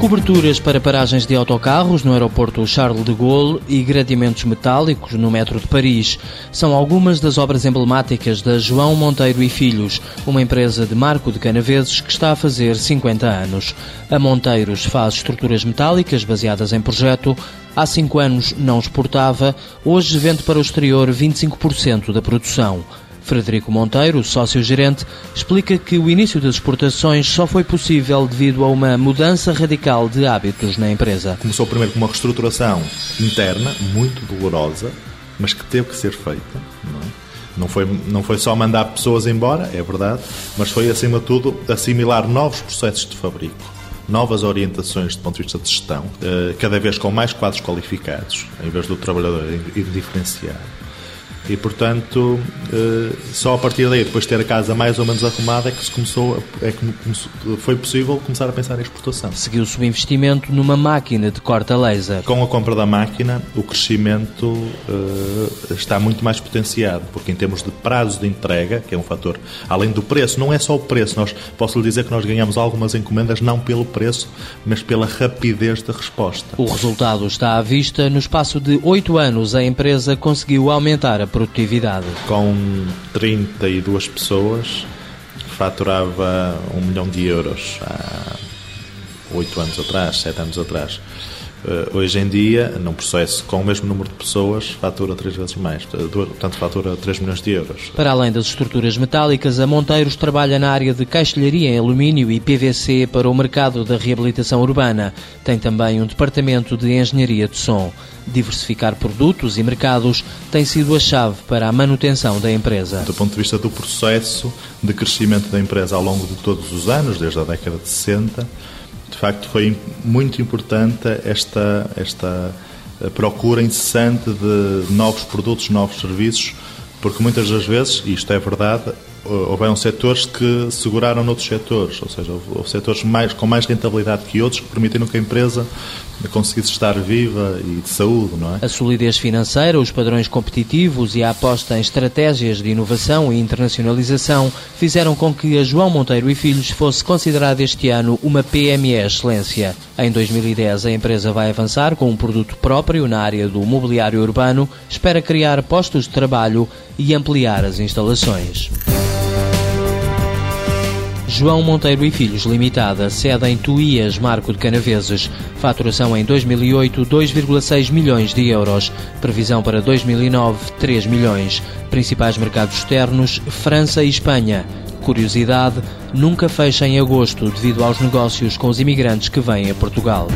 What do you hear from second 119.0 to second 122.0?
de facto foi muito importante esta,